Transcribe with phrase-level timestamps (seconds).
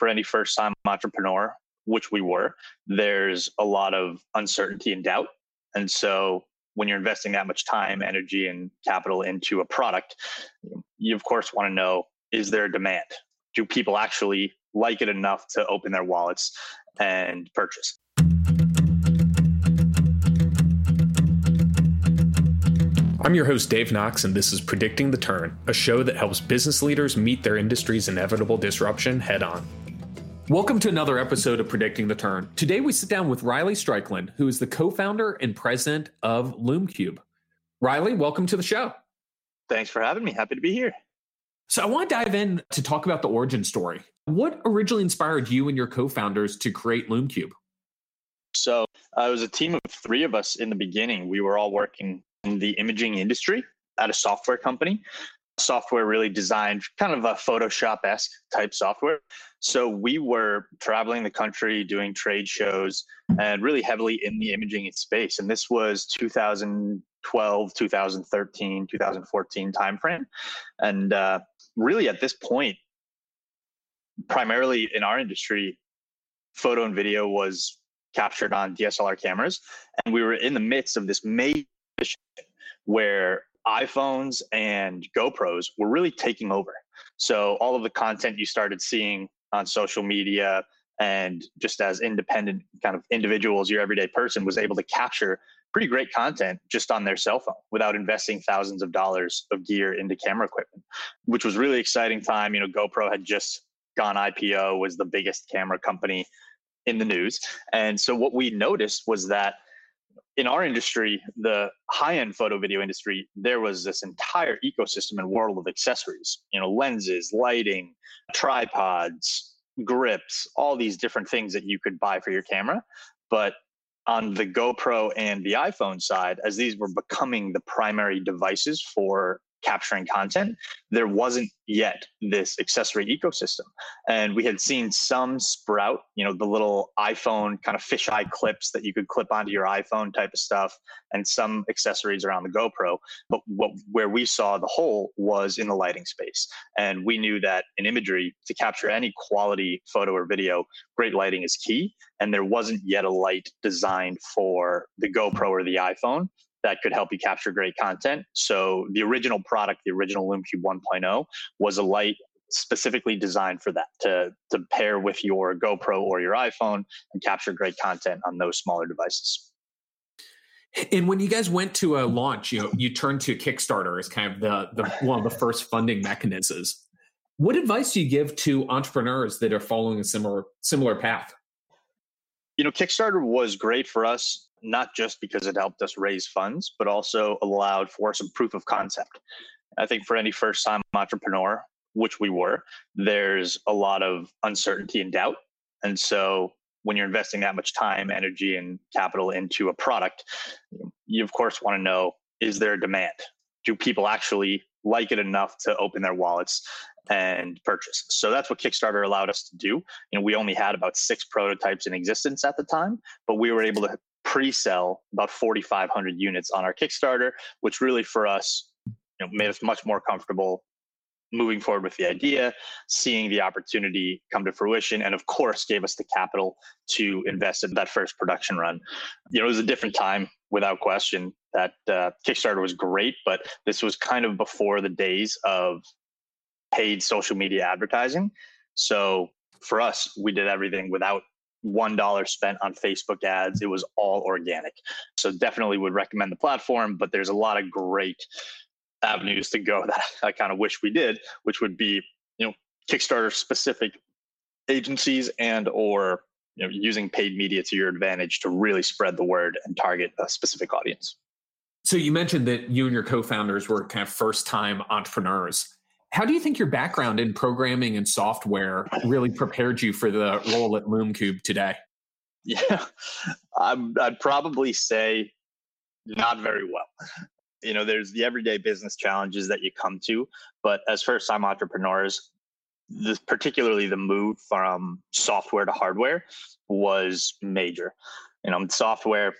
[0.00, 1.54] for any first time entrepreneur,
[1.84, 2.56] which we were,
[2.86, 5.26] there's a lot of uncertainty and doubt.
[5.74, 10.16] And so when you're investing that much time, energy, and capital into a product,
[10.96, 13.04] you of course want to know is there a demand?
[13.54, 16.56] Do people actually like it enough to open their wallets
[16.98, 17.98] and purchase?
[23.22, 26.40] I'm your host, Dave Knox, and this is Predicting the Turn, a show that helps
[26.40, 29.68] business leaders meet their industry's inevitable disruption head on.
[30.50, 32.48] Welcome to another episode of Predicting the Turn.
[32.56, 36.56] Today we sit down with Riley Strickland, who is the co founder and president of
[36.56, 37.18] LumeCube.
[37.80, 38.92] Riley, welcome to the show.
[39.68, 40.32] Thanks for having me.
[40.32, 40.92] Happy to be here.
[41.68, 44.00] So, I want to dive in to talk about the origin story.
[44.24, 47.50] What originally inspired you and your co founders to create LumeCube?
[48.52, 51.28] So, uh, it was a team of three of us in the beginning.
[51.28, 53.62] We were all working in the imaging industry
[53.98, 55.00] at a software company.
[55.60, 59.20] Software really designed kind of a Photoshop esque type software.
[59.60, 63.04] So we were traveling the country doing trade shows
[63.38, 65.38] and really heavily in the imaging space.
[65.38, 70.24] And this was 2012, 2013, 2014 timeframe.
[70.78, 71.40] And uh,
[71.76, 72.76] really at this point,
[74.28, 75.78] primarily in our industry,
[76.54, 77.78] photo and video was
[78.14, 79.60] captured on DSLR cameras.
[80.04, 81.64] And we were in the midst of this major
[82.84, 86.72] where iPhones and GoPros were really taking over.
[87.16, 90.64] So all of the content you started seeing on social media
[91.00, 95.38] and just as independent kind of individuals, your everyday person was able to capture
[95.72, 99.94] pretty great content just on their cell phone without investing thousands of dollars of gear
[99.94, 100.82] into camera equipment,
[101.26, 102.54] which was really exciting time.
[102.54, 103.62] You know, GoPro had just
[103.96, 106.26] gone IPO, was the biggest camera company
[106.86, 107.40] in the news.
[107.72, 109.54] And so what we noticed was that
[110.36, 115.28] in our industry, the high end photo video industry, there was this entire ecosystem and
[115.28, 117.94] world of accessories, you know, lenses, lighting,
[118.34, 122.82] tripods, grips, all these different things that you could buy for your camera.
[123.30, 123.54] But
[124.06, 129.40] on the GoPro and the iPhone side, as these were becoming the primary devices for
[129.62, 130.56] capturing content,
[130.90, 133.66] there wasn't yet this accessory ecosystem.
[134.08, 138.70] And we had seen some sprout, you know, the little iPhone kind of fisheye clips
[138.72, 140.76] that you could clip onto your iPhone type of stuff,
[141.12, 142.98] and some accessories around the GoPro.
[143.28, 146.48] But what, where we saw the hole was in the lighting space.
[146.78, 150.64] And we knew that in imagery, to capture any quality photo or video,
[150.96, 151.94] great lighting is key.
[152.18, 156.28] And there wasn't yet a light designed for the GoPro or the iPhone
[156.62, 158.24] that could help you capture great content.
[158.32, 161.24] So the original product, the original LumeCube 1.0,
[161.58, 162.16] was a light
[162.50, 167.52] specifically designed for that to to pair with your GoPro or your iPhone and capture
[167.52, 169.52] great content on those smaller devices.
[170.92, 174.08] And when you guys went to a launch, you know, you turned to Kickstarter as
[174.08, 176.86] kind of the, the one of the first funding mechanisms.
[177.38, 181.34] What advice do you give to entrepreneurs that are following a similar similar path?
[182.56, 186.74] You know, Kickstarter was great for us not just because it helped us raise funds,
[186.78, 189.20] but also allowed for some proof of concept.
[189.78, 191.62] I think for any first time entrepreneur,
[191.94, 192.62] which we were,
[192.94, 195.36] there's a lot of uncertainty and doubt.
[195.82, 200.24] And so when you're investing that much time, energy, and capital into a product,
[201.06, 203.12] you of course want to know is there a demand?
[203.64, 206.62] Do people actually like it enough to open their wallets
[207.10, 208.04] and purchase.
[208.08, 209.68] So that's what Kickstarter allowed us to do.
[209.68, 209.84] You
[210.14, 213.62] know, we only had about six prototypes in existence at the time, but we were
[213.62, 219.28] able to pre-sell about 4,500 units on our Kickstarter, which really for us you know,
[219.32, 220.62] made us much more comfortable
[221.32, 222.52] moving forward with the idea,
[222.88, 226.56] seeing the opportunity come to fruition, and of course gave us the capital
[226.88, 228.80] to invest in that first production run.
[229.30, 231.32] You know, it was a different time without question.
[231.52, 235.82] That uh, Kickstarter was great, but this was kind of before the days of
[236.72, 238.30] paid social media advertising.
[238.74, 239.28] So
[239.60, 241.22] for us, we did everything without
[241.62, 243.62] one dollar spent on Facebook ads.
[243.62, 244.72] It was all organic.
[245.16, 248.24] So definitely would recommend the platform, but there's a lot of great
[249.02, 252.02] avenues to go that I kind of wish we did, which would be,
[252.38, 252.52] you know,
[252.90, 253.92] Kickstarter specific
[254.68, 256.22] agencies and or
[256.56, 260.12] you know using paid media to your advantage to really spread the word and target
[260.18, 261.16] a specific audience.
[261.84, 265.74] So you mentioned that you and your co-founders were kind of first time entrepreneurs.
[266.12, 270.42] How do you think your background in programming and software really prepared you for the
[270.52, 271.76] role at LumeCube today?
[272.44, 272.86] Yeah,
[273.58, 275.30] i would probably say
[276.06, 276.88] not very well.
[277.62, 280.26] You know, there's the everyday business challenges that you come to,
[280.62, 282.30] but as first time entrepreneurs,
[282.88, 286.24] this, particularly the move from software to hardware
[286.68, 287.94] was major.
[288.44, 289.34] You know, software,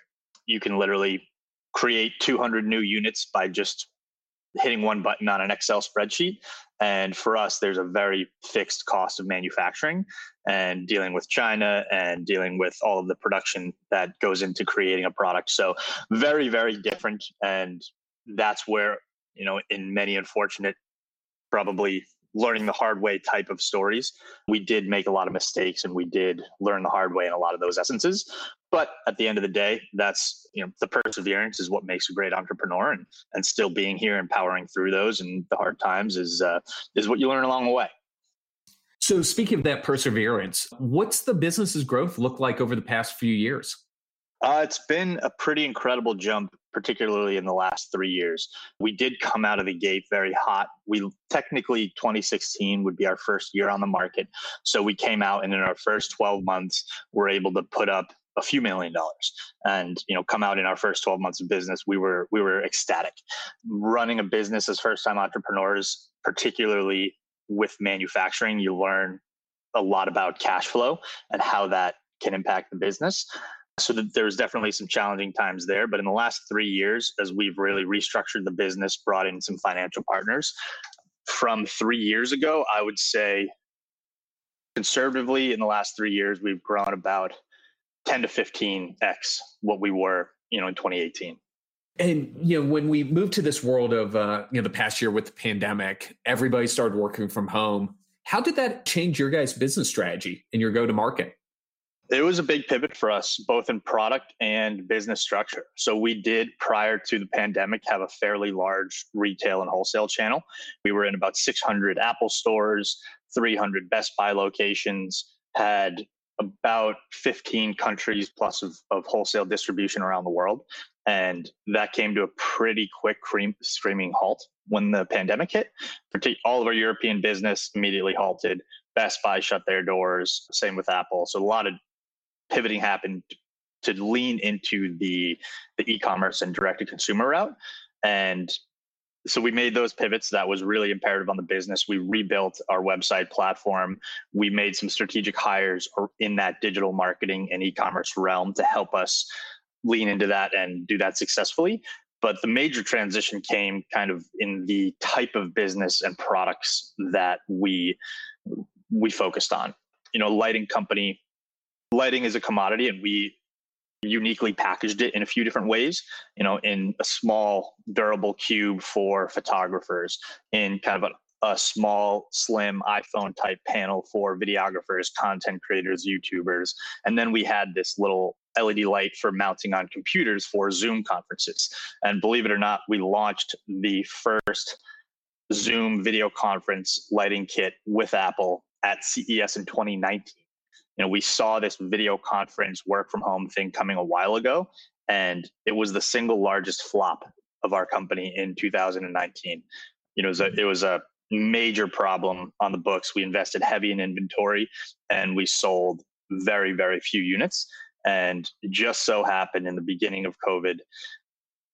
[0.47, 1.27] you can literally
[1.73, 3.89] create 200 new units by just
[4.59, 6.39] hitting one button on an Excel spreadsheet.
[6.81, 10.05] And for us, there's a very fixed cost of manufacturing
[10.49, 15.05] and dealing with China and dealing with all of the production that goes into creating
[15.05, 15.51] a product.
[15.51, 15.75] So
[16.11, 17.23] very, very different.
[17.45, 17.83] And
[18.35, 18.99] that's where,
[19.35, 20.75] you know, in many unfortunate,
[21.51, 22.05] probably
[22.35, 24.13] learning the hard way type of stories,
[24.49, 27.33] we did make a lot of mistakes and we did learn the hard way in
[27.33, 28.31] a lot of those essences.
[28.71, 32.09] But at the end of the day, that's you know the perseverance is what makes
[32.09, 35.81] a great entrepreneur, and and still being here and powering through those and the hard
[35.81, 36.61] times is uh,
[36.95, 37.89] is what you learn along the way.
[39.01, 43.33] So, speaking of that perseverance, what's the business's growth look like over the past few
[43.33, 43.77] years?
[44.43, 48.49] Uh, it's been a pretty incredible jump, particularly in the last three years.
[48.79, 50.69] We did come out of the gate very hot.
[50.87, 54.29] We technically 2016 would be our first year on the market.
[54.63, 58.07] So we came out and in our first 12 months, we're able to put up
[58.37, 59.33] a few million dollars
[59.65, 62.41] and you know come out in our first 12 months of business we were we
[62.41, 63.13] were ecstatic
[63.69, 67.13] running a business as first time entrepreneurs particularly
[67.49, 69.19] with manufacturing you learn
[69.75, 70.99] a lot about cash flow
[71.33, 73.27] and how that can impact the business
[73.81, 75.87] so there's definitely some challenging times there.
[75.87, 79.59] But in the last three years, as we've really restructured the business, brought in some
[79.59, 80.53] financial partners,
[81.27, 83.49] from three years ago, I would say
[84.75, 87.33] conservatively in the last three years, we've grown about
[88.07, 91.37] 10 to 15x what we were, you know, in 2018.
[91.99, 95.03] And you know, when we moved to this world of uh, you know the past
[95.03, 97.97] year with the pandemic, everybody started working from home.
[98.23, 101.35] How did that change your guys' business strategy and your go to market?
[102.11, 105.67] It was a big pivot for us, both in product and business structure.
[105.77, 110.43] So, we did, prior to the pandemic, have a fairly large retail and wholesale channel.
[110.85, 113.01] We were in about 600 Apple stores,
[113.35, 116.05] 300 Best Buy locations, had
[116.41, 120.63] about 15 countries plus of, of wholesale distribution around the world.
[121.07, 125.71] And that came to a pretty quick cream, screaming halt when the pandemic hit.
[126.45, 128.63] All of our European business immediately halted.
[128.95, 130.47] Best Buy shut their doors.
[130.53, 131.27] Same with Apple.
[131.27, 131.75] So a lot of
[132.51, 133.23] pivoting happened
[133.83, 135.39] to lean into the
[135.79, 137.55] the e-commerce and direct to consumer route.
[138.05, 138.51] And
[139.27, 140.31] so we made those pivots.
[140.31, 141.87] That was really imperative on the business.
[141.89, 143.99] We rebuilt our website platform.
[144.33, 145.89] We made some strategic hires
[146.21, 149.31] in that digital marketing and e-commerce realm to help us
[149.85, 151.83] lean into that and do that successfully.
[152.23, 157.41] But the major transition came kind of in the type of business and products that
[157.49, 157.99] we
[158.91, 159.75] we focused on.
[160.13, 161.21] You know lighting company
[161.93, 163.37] lighting is a commodity and we
[164.03, 166.03] uniquely packaged it in a few different ways
[166.37, 170.19] you know in a small durable cube for photographers
[170.53, 176.73] in kind of a, a small slim iphone type panel for videographers content creators youtubers.
[177.05, 181.71] And then we had this little led light for mounting on computers for zoom conferences.
[182.05, 184.77] And believe it or not we launched the first
[185.53, 190.23] zoom video conference lighting kit with apple at ces in 2019
[191.01, 194.69] you know, we saw this video conference work from home thing coming a while ago,
[195.09, 197.25] and it was the single largest flop
[197.65, 199.63] of our company in 2019.
[200.15, 201.01] You know, it was a, it was a
[201.31, 203.15] major problem on the books.
[203.15, 204.69] We invested heavy in inventory,
[205.09, 207.67] and we sold very, very few units.
[208.05, 210.81] And just so happened in the beginning of COVID,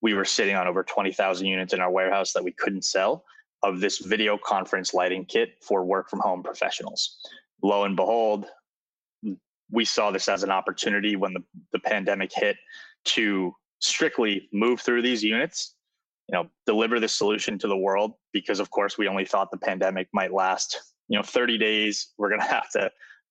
[0.03, 3.25] we were sitting on over 20,000 units in our warehouse that we couldn't sell
[3.65, 7.19] of this video conference lighting kit for work from home professionals.
[7.61, 8.47] Lo and behold,
[9.71, 12.57] we saw this as an opportunity when the, the pandemic hit
[13.05, 15.75] to strictly move through these units
[16.29, 19.59] you know deliver this solution to the world because of course we only thought the
[19.59, 22.13] pandemic might last you know 30 days.
[22.19, 22.91] We're going to have to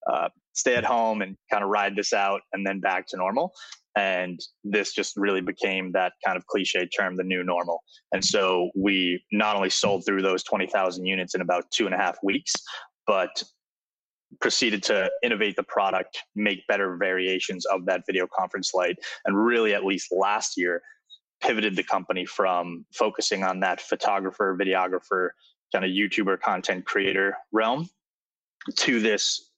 [0.09, 3.53] uh, stay at home and kind of ride this out and then back to normal.
[3.97, 7.81] And this just really became that kind of cliche term the new normal.
[8.11, 11.97] And so we not only sold through those 20000 units in about two and a
[11.97, 12.53] half weeks
[13.07, 13.43] but
[14.41, 19.73] proceeded to innovate the product, make better variations of that video conference light, and really,
[19.73, 20.81] at least last year,
[21.41, 25.29] pivoted the company from focusing on that photographer, videographer,
[25.71, 27.89] kind of YouTuber content creator realm
[28.77, 29.51] to this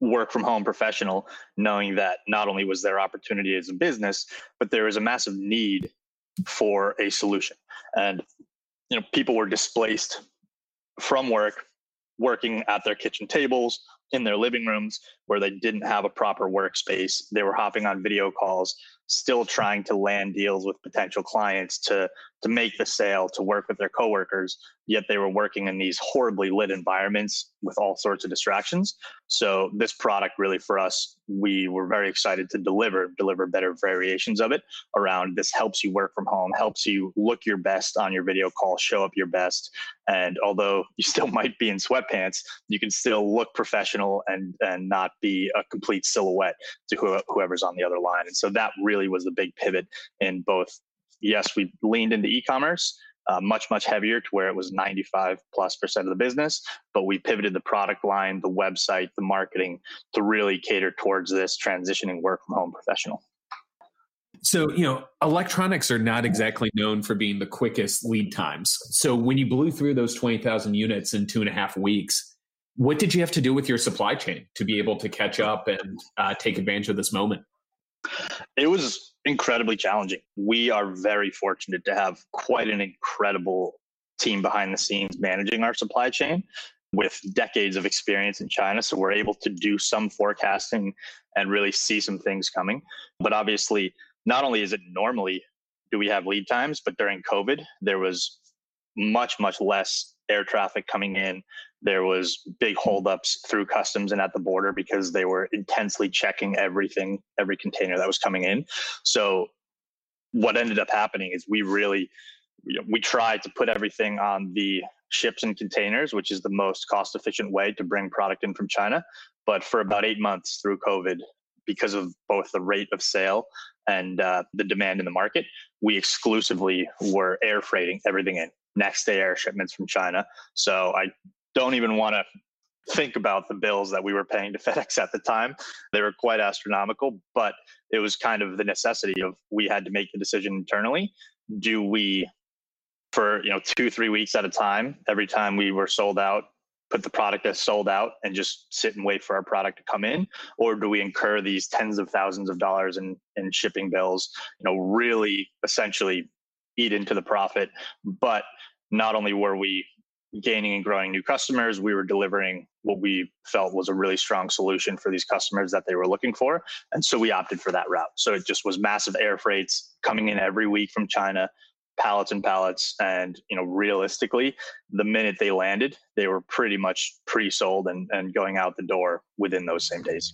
[0.00, 4.26] work from home professional, knowing that not only was there opportunity as a business,
[4.58, 5.90] but there was a massive need
[6.46, 7.56] for a solution.
[7.96, 8.22] And
[8.88, 10.22] you know, people were displaced
[10.98, 11.66] from work,
[12.18, 13.80] working at their kitchen tables,
[14.12, 17.22] in their living rooms where they didn't have a proper workspace.
[17.32, 18.74] They were hopping on video calls,
[19.06, 22.08] still trying to land deals with potential clients to
[22.42, 25.98] to make the sale, to work with their coworkers, yet they were working in these
[26.02, 28.96] horribly lit environments with all sorts of distractions.
[29.28, 34.40] So this product really for us, we were very excited to deliver, deliver better variations
[34.40, 34.62] of it
[34.96, 38.50] around this helps you work from home, helps you look your best on your video
[38.50, 39.70] call, show up your best.
[40.08, 44.88] And although you still might be in sweatpants, you can still look professional and and
[44.88, 46.56] not be a complete silhouette
[46.88, 48.26] to whoever's on the other line.
[48.26, 49.86] And so that really was the big pivot
[50.20, 50.80] in both
[51.20, 52.98] yes, we leaned into e-commerce,
[53.28, 56.62] uh, much much heavier to where it was 95 plus percent of the business
[56.94, 59.78] but we pivoted the product line the website the marketing
[60.14, 63.22] to really cater towards this transitioning work from home professional.
[64.42, 68.76] So you know electronics are not exactly known for being the quickest lead times.
[68.90, 72.30] So when you blew through those 20000 units in two and a half weeks
[72.76, 75.38] what did you have to do with your supply chain to be able to catch
[75.38, 77.42] up and uh, take advantage of this moment?
[78.56, 80.20] It was incredibly challenging.
[80.36, 83.74] We are very fortunate to have quite an incredible
[84.18, 86.44] team behind the scenes managing our supply chain
[86.92, 88.82] with decades of experience in China.
[88.82, 90.92] So we're able to do some forecasting
[91.36, 92.82] and really see some things coming.
[93.20, 93.94] But obviously,
[94.26, 95.42] not only is it normally
[95.90, 98.38] do we have lead times, but during COVID, there was
[98.96, 101.42] much, much less air traffic coming in.
[101.82, 106.56] There was big holdups through customs and at the border because they were intensely checking
[106.56, 108.64] everything, every container that was coming in.
[109.04, 109.46] So
[110.32, 112.10] what ended up happening is we really
[112.64, 116.50] you know, we tried to put everything on the ships and containers, which is the
[116.50, 119.04] most cost efficient way to bring product in from China.
[119.46, 121.18] But for about eight months through COVID,
[121.66, 123.44] because of both the rate of sale
[123.88, 125.46] and uh, the demand in the market,
[125.80, 130.26] we exclusively were air freighting everything in next day air shipments from China.
[130.54, 131.06] So I
[131.54, 132.24] don't even want to
[132.92, 135.54] think about the bills that we were paying to FedEx at the time.
[135.92, 137.54] They were quite astronomical, but
[137.90, 141.12] it was kind of the necessity of we had to make the decision internally.
[141.58, 142.28] Do we,
[143.12, 146.44] for you know two three weeks at a time, every time we were sold out,
[146.90, 149.84] put the product as sold out and just sit and wait for our product to
[149.90, 150.26] come in,
[150.58, 154.30] or do we incur these tens of thousands of dollars in in shipping bills?
[154.58, 156.28] You know, really essentially
[156.76, 157.70] eat into the profit.
[158.04, 158.44] But
[158.90, 159.84] not only were we
[160.42, 164.48] gaining and growing new customers, we were delivering what we felt was a really strong
[164.48, 166.62] solution for these customers that they were looking for.
[166.92, 168.10] And so we opted for that route.
[168.16, 171.50] So it just was massive air freights coming in every week from China,
[171.98, 172.94] pallets and pallets.
[173.00, 174.56] And, you know, realistically,
[174.90, 179.22] the minute they landed, they were pretty much pre-sold and, and going out the door
[179.36, 180.32] within those same days.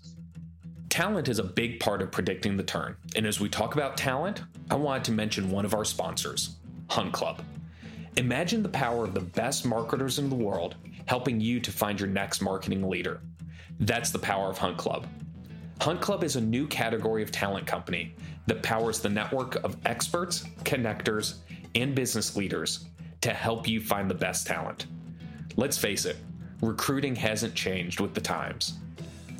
[0.91, 2.97] Talent is a big part of predicting the turn.
[3.17, 6.57] And as we talk about talent, I wanted to mention one of our sponsors,
[6.89, 7.43] Hunt Club.
[8.19, 12.09] Imagine the power of the best marketers in the world helping you to find your
[12.09, 13.21] next marketing leader.
[13.81, 15.07] That's the power of Hunt Club.
[15.83, 18.15] Hunt Club is a new category of talent company
[18.47, 21.35] that powers the network of experts, connectors,
[21.75, 22.87] and business leaders
[23.21, 24.87] to help you find the best talent.
[25.57, 26.17] Let's face it,
[26.63, 28.79] recruiting hasn't changed with the times.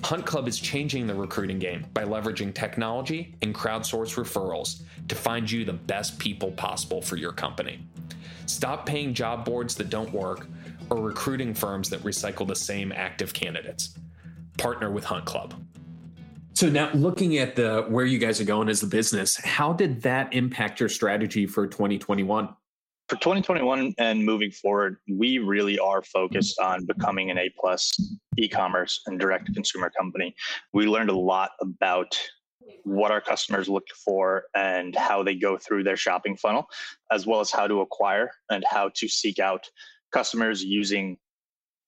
[0.05, 5.51] Hunt Club is changing the recruiting game by leveraging technology and crowdsource referrals to find
[5.51, 7.81] you the best people possible for your company.
[8.47, 10.49] Stop paying job boards that don't work
[10.91, 13.99] or recruiting firms that recycle the same active candidates.
[14.57, 15.55] Partner with Hunt Club.
[16.55, 20.01] So now looking at the where you guys are going as a business, how did
[20.03, 22.49] that impact your strategy for 2021?
[23.09, 27.93] For 2021 and moving forward, we really are focused on becoming an A plus
[28.39, 30.35] e-commerce and direct to consumer company.
[30.73, 32.19] We learned a lot about
[32.87, 36.69] what our customers look for and how they go through their shopping funnel,
[37.11, 39.69] as well as how to acquire and how to seek out
[40.13, 41.17] customers using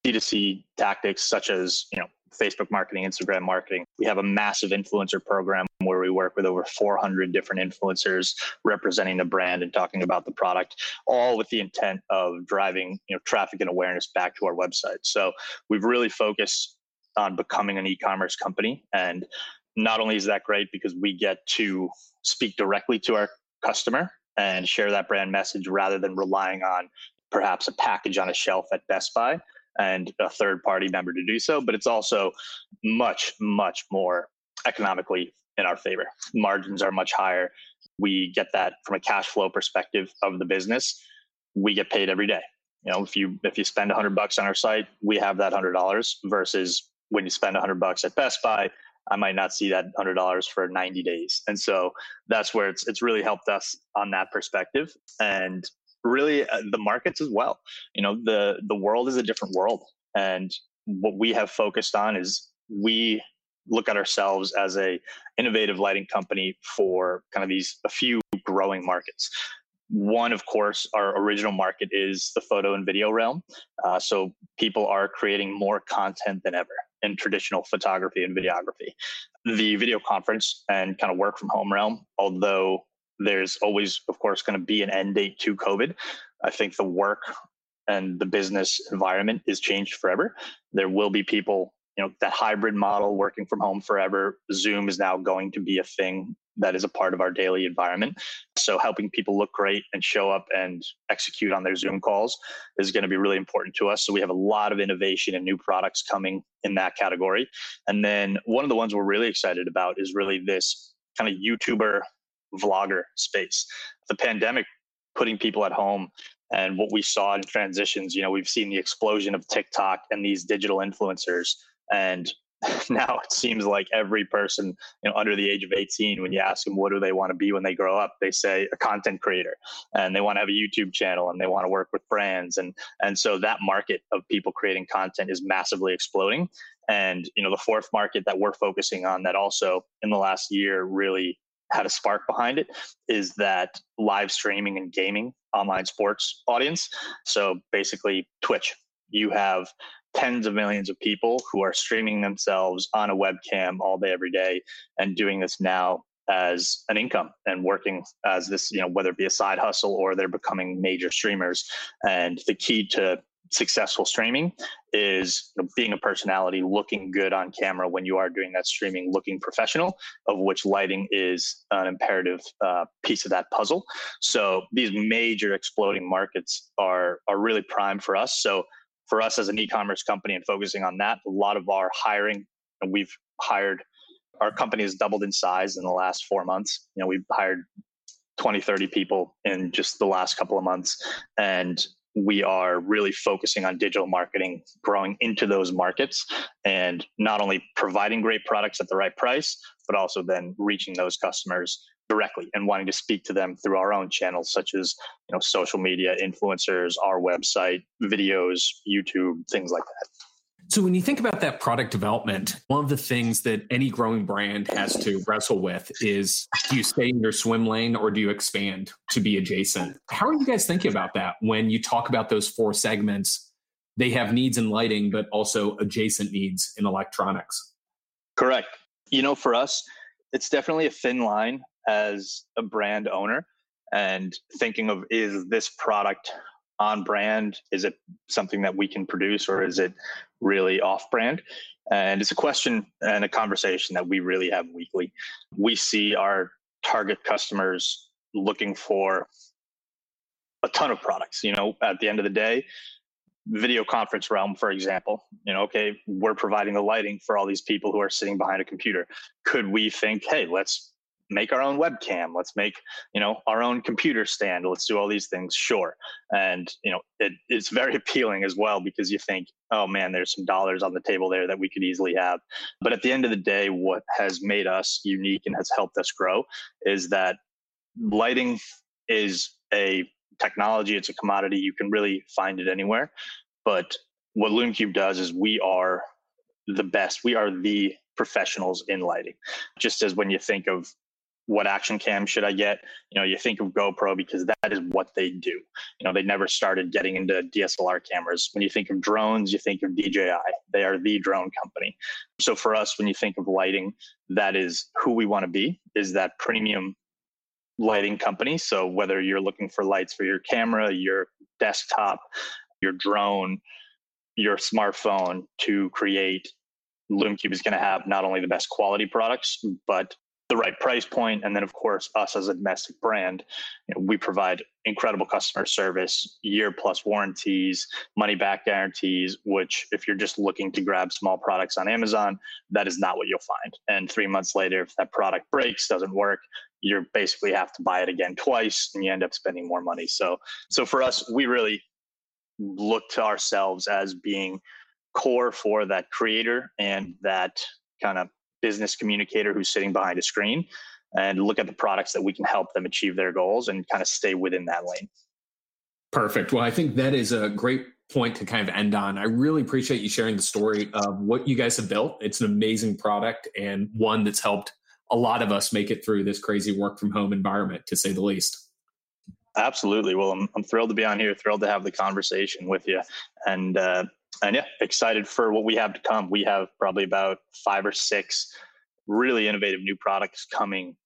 [0.04, 2.06] D2C tactics such as, you know,
[2.40, 3.84] Facebook marketing, Instagram marketing.
[3.98, 9.18] We have a massive influencer program where we work with over 400 different influencers representing
[9.18, 10.76] the brand and talking about the product,
[11.06, 14.98] all with the intent of driving, you know, traffic and awareness back to our website.
[15.02, 15.32] So
[15.70, 16.76] we've really focused
[17.16, 19.24] on becoming an e-commerce company and
[19.78, 21.88] not only is that great because we get to
[22.22, 23.28] speak directly to our
[23.64, 26.88] customer and share that brand message rather than relying on
[27.30, 29.38] perhaps a package on a shelf at Best Buy
[29.78, 32.32] and a third party member to do so, but it's also
[32.84, 34.28] much, much more
[34.66, 36.06] economically in our favor.
[36.34, 37.50] Margins are much higher.
[38.00, 41.00] We get that from a cash flow perspective of the business.
[41.54, 42.42] We get paid every day.
[42.84, 45.52] You know, if you if you spend 100 bucks on our site, we have that
[45.52, 48.70] $100 versus when you spend 100 bucks at Best Buy,
[49.10, 51.42] I might not see that hundred dollars for 90 days.
[51.46, 51.90] And so
[52.28, 54.92] that's where it's it's really helped us on that perspective.
[55.20, 55.64] And
[56.04, 57.60] really uh, the markets as well.
[57.94, 59.82] You know, the the world is a different world.
[60.16, 60.50] And
[60.86, 63.22] what we have focused on is we
[63.70, 64.98] look at ourselves as a
[65.36, 69.30] innovative lighting company for kind of these a few growing markets
[69.90, 73.42] one, of course, our original market is the photo and video realm.
[73.84, 76.68] Uh, so people are creating more content than ever
[77.02, 78.92] in traditional photography and videography.
[79.44, 82.80] The video conference and kind of work from home realm, although
[83.18, 85.94] there's always, of course, going to be an end date to COVID,
[86.44, 87.22] I think the work
[87.88, 90.36] and the business environment is changed forever.
[90.72, 94.38] There will be people, you know, that hybrid model working from home forever.
[94.52, 97.66] Zoom is now going to be a thing that is a part of our daily
[97.66, 98.16] environment.
[98.56, 102.38] So helping people look great and show up and execute on their Zoom calls
[102.78, 104.06] is going to be really important to us.
[104.06, 107.48] So we have a lot of innovation and new products coming in that category.
[107.88, 111.40] And then one of the ones we're really excited about is really this kind of
[111.40, 112.00] YouTuber
[112.62, 113.66] vlogger space.
[114.08, 114.66] The pandemic
[115.16, 116.08] putting people at home
[116.52, 120.24] and what we saw in transitions, you know, we've seen the explosion of TikTok and
[120.24, 121.54] these digital influencers
[121.92, 122.32] and
[122.90, 126.40] now it seems like every person you know under the age of 18 when you
[126.40, 128.76] ask them what do they want to be when they grow up they say a
[128.76, 129.56] content creator.
[129.94, 132.56] And they want to have a youtube channel and they want to work with brands.
[132.56, 136.48] And and so that market of people creating content is massively exploding.
[136.88, 140.50] And you know the fourth market that we're focusing on that also in the last
[140.50, 141.38] year really
[141.70, 142.66] had a spark behind it
[143.08, 146.88] is that live streaming and gaming online sports audience.
[147.24, 148.74] So basically twitch.
[149.10, 149.68] You have
[150.18, 154.32] tens of millions of people who are streaming themselves on a webcam all day, every
[154.32, 154.60] day,
[154.98, 159.16] and doing this now as an income and working as this, you know, whether it
[159.16, 161.64] be a side hustle or they're becoming major streamers.
[162.06, 164.52] And the key to successful streaming
[164.92, 169.38] is being a personality, looking good on camera when you are doing that streaming, looking
[169.40, 169.96] professional,
[170.26, 173.84] of which lighting is an imperative uh, piece of that puzzle.
[174.20, 178.42] So these major exploding markets are are really prime for us.
[178.42, 178.64] So
[179.08, 182.46] for us as an e-commerce company and focusing on that, a lot of our hiring,
[182.80, 183.82] and we've hired,
[184.40, 186.88] our company has doubled in size in the last four months.
[186.94, 187.64] You know, we've hired
[188.38, 190.96] 20, 30 people in just the last couple of months.
[191.38, 191.84] And
[192.14, 196.24] we are really focusing on digital marketing, growing into those markets,
[196.64, 201.16] and not only providing great products at the right price, but also then reaching those
[201.16, 204.94] customers directly and wanting to speak to them through our own channels such as
[205.28, 210.08] you know social media influencers our website videos youtube things like that.
[210.70, 214.24] So when you think about that product development one of the things that any growing
[214.24, 218.20] brand has to wrestle with is do you stay in your swim lane or do
[218.20, 219.98] you expand to be adjacent?
[220.10, 223.50] How are you guys thinking about that when you talk about those four segments?
[223.96, 227.74] They have needs in lighting but also adjacent needs in electronics.
[228.36, 228.68] Correct.
[229.10, 229.82] You know for us
[230.32, 233.46] it's definitely a thin line as a brand owner
[233.92, 236.30] and thinking of is this product
[236.78, 237.58] on brand?
[237.72, 237.94] Is it
[238.28, 239.92] something that we can produce or is it
[240.40, 241.42] really off brand?
[241.90, 245.12] And it's a question and a conversation that we really have weekly.
[245.56, 246.52] We see our
[246.84, 249.26] target customers looking for
[250.62, 251.42] a ton of products.
[251.42, 252.66] You know, at the end of the day,
[253.46, 257.62] video conference realm, for example, you know, okay, we're providing the lighting for all these
[257.62, 259.06] people who are sitting behind a computer.
[259.44, 260.92] Could we think, hey, let's
[261.30, 262.28] make our own webcam.
[262.34, 262.74] Let's make
[263.14, 264.64] you know our own computer stand.
[264.66, 265.54] Let's do all these things.
[265.54, 265.94] Sure.
[266.32, 270.34] And you know it, it's very appealing as well because you think oh man there's
[270.34, 272.40] some dollars on the table there that we could easily have.
[272.80, 275.98] But at the end of the day what has made us unique and has helped
[275.98, 276.44] us grow
[276.82, 277.36] is that
[278.00, 278.58] lighting
[279.08, 280.96] is a technology.
[280.96, 281.58] It's a commodity.
[281.58, 283.10] You can really find it anywhere.
[283.64, 283.96] But
[284.34, 286.02] what LumeCube does is we are
[286.68, 287.20] the best.
[287.24, 289.34] We are the professionals in lighting.
[289.78, 290.88] Just as when you think of
[291.48, 292.80] what action cam should I get?
[293.10, 295.58] You know, you think of GoPro because that is what they do.
[295.98, 298.50] You know, they never started getting into DSLR cameras.
[298.52, 300.36] When you think of drones, you think of DJI.
[300.74, 301.96] They are the drone company.
[302.38, 303.94] So for us, when you think of lighting,
[304.28, 306.94] that is who we want to be, is that premium
[307.78, 308.58] lighting company.
[308.58, 311.28] So whether you're looking for lights for your camera, your
[311.60, 312.20] desktop,
[312.82, 313.58] your drone,
[314.36, 316.46] your smartphone to create
[317.10, 320.14] LumeCube is going to have not only the best quality products, but
[320.48, 323.44] the right price point and then of course us as a domestic brand
[323.86, 330.06] you know, we provide incredible customer service year plus warranties money back guarantees which if
[330.06, 332.38] you're just looking to grab small products on amazon
[332.70, 333.74] that is not what you'll find.
[333.88, 336.40] And three months later if that product breaks doesn't work
[336.80, 340.06] you basically have to buy it again twice and you end up spending more money.
[340.06, 340.38] So
[340.70, 341.82] so for us we really
[342.58, 344.60] look to ourselves as being
[345.14, 347.60] core for that creator and that
[348.02, 348.28] kind of
[348.62, 350.66] business communicator who's sitting behind a screen
[351.16, 354.02] and look at the products that we can help them achieve their goals and kind
[354.02, 355.08] of stay within that lane.
[356.12, 356.52] Perfect.
[356.52, 359.18] Well, I think that is a great point to kind of end on.
[359.18, 362.18] I really appreciate you sharing the story of what you guys have built.
[362.22, 364.72] It's an amazing product and one that's helped
[365.10, 368.12] a lot of us make it through this crazy work from home environment, to say
[368.12, 368.70] the least.
[369.56, 370.14] Absolutely.
[370.14, 373.00] Well, I'm, I'm thrilled to be on here, thrilled to have the conversation with you.
[373.46, 374.04] And, uh,
[374.42, 376.30] and yeah, excited for what we have to come.
[376.30, 378.52] We have probably about five or six
[379.06, 380.96] really innovative new products coming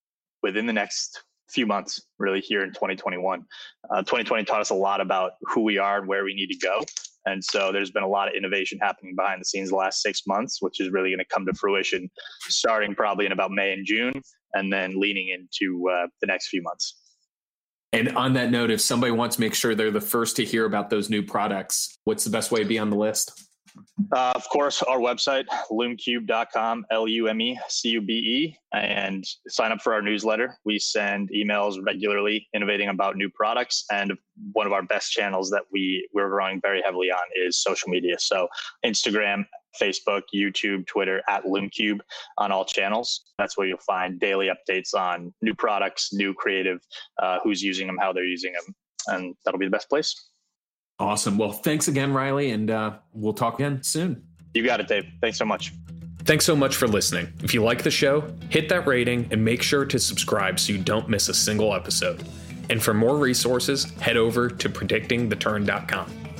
[0.42, 3.44] within the next few months, really here in 2021.
[3.90, 6.58] Uh, 2020 taught us a lot about who we are and where we need to
[6.58, 6.82] go.
[7.26, 10.22] And so there's been a lot of innovation happening behind the scenes the last six
[10.26, 12.10] months, which is really going to come to fruition
[12.48, 14.20] starting probably in about May and June,
[14.54, 17.01] and then leaning into uh, the next few months.
[17.92, 20.64] And on that note, if somebody wants to make sure they're the first to hear
[20.64, 23.48] about those new products, what's the best way to be on the list?
[24.14, 29.24] Uh, of course, our website, lumecube.com, L U M E C U B E, and
[29.48, 30.59] sign up for our newsletter.
[30.64, 33.85] We send emails regularly innovating about new products.
[33.90, 34.12] And
[34.52, 38.16] one of our best channels that we, we're growing very heavily on is social media.
[38.18, 38.48] So,
[38.85, 39.44] Instagram,
[39.80, 42.00] Facebook, YouTube, Twitter, at LumeCube
[42.38, 43.24] on all channels.
[43.38, 46.80] That's where you'll find daily updates on new products, new creative,
[47.20, 48.74] uh, who's using them, how they're using them.
[49.08, 50.28] And that'll be the best place.
[50.98, 51.37] Awesome.
[51.37, 54.24] Well, thanks again, Riley, and uh, we'll talk again soon.
[54.54, 55.04] You got it, Dave.
[55.20, 55.72] Thanks so much.
[56.24, 57.32] Thanks so much for listening.
[57.42, 60.78] If you like the show, hit that rating and make sure to subscribe so you
[60.78, 62.24] don't miss a single episode.
[62.70, 66.31] And for more resources, head over to predictingtheturn.com.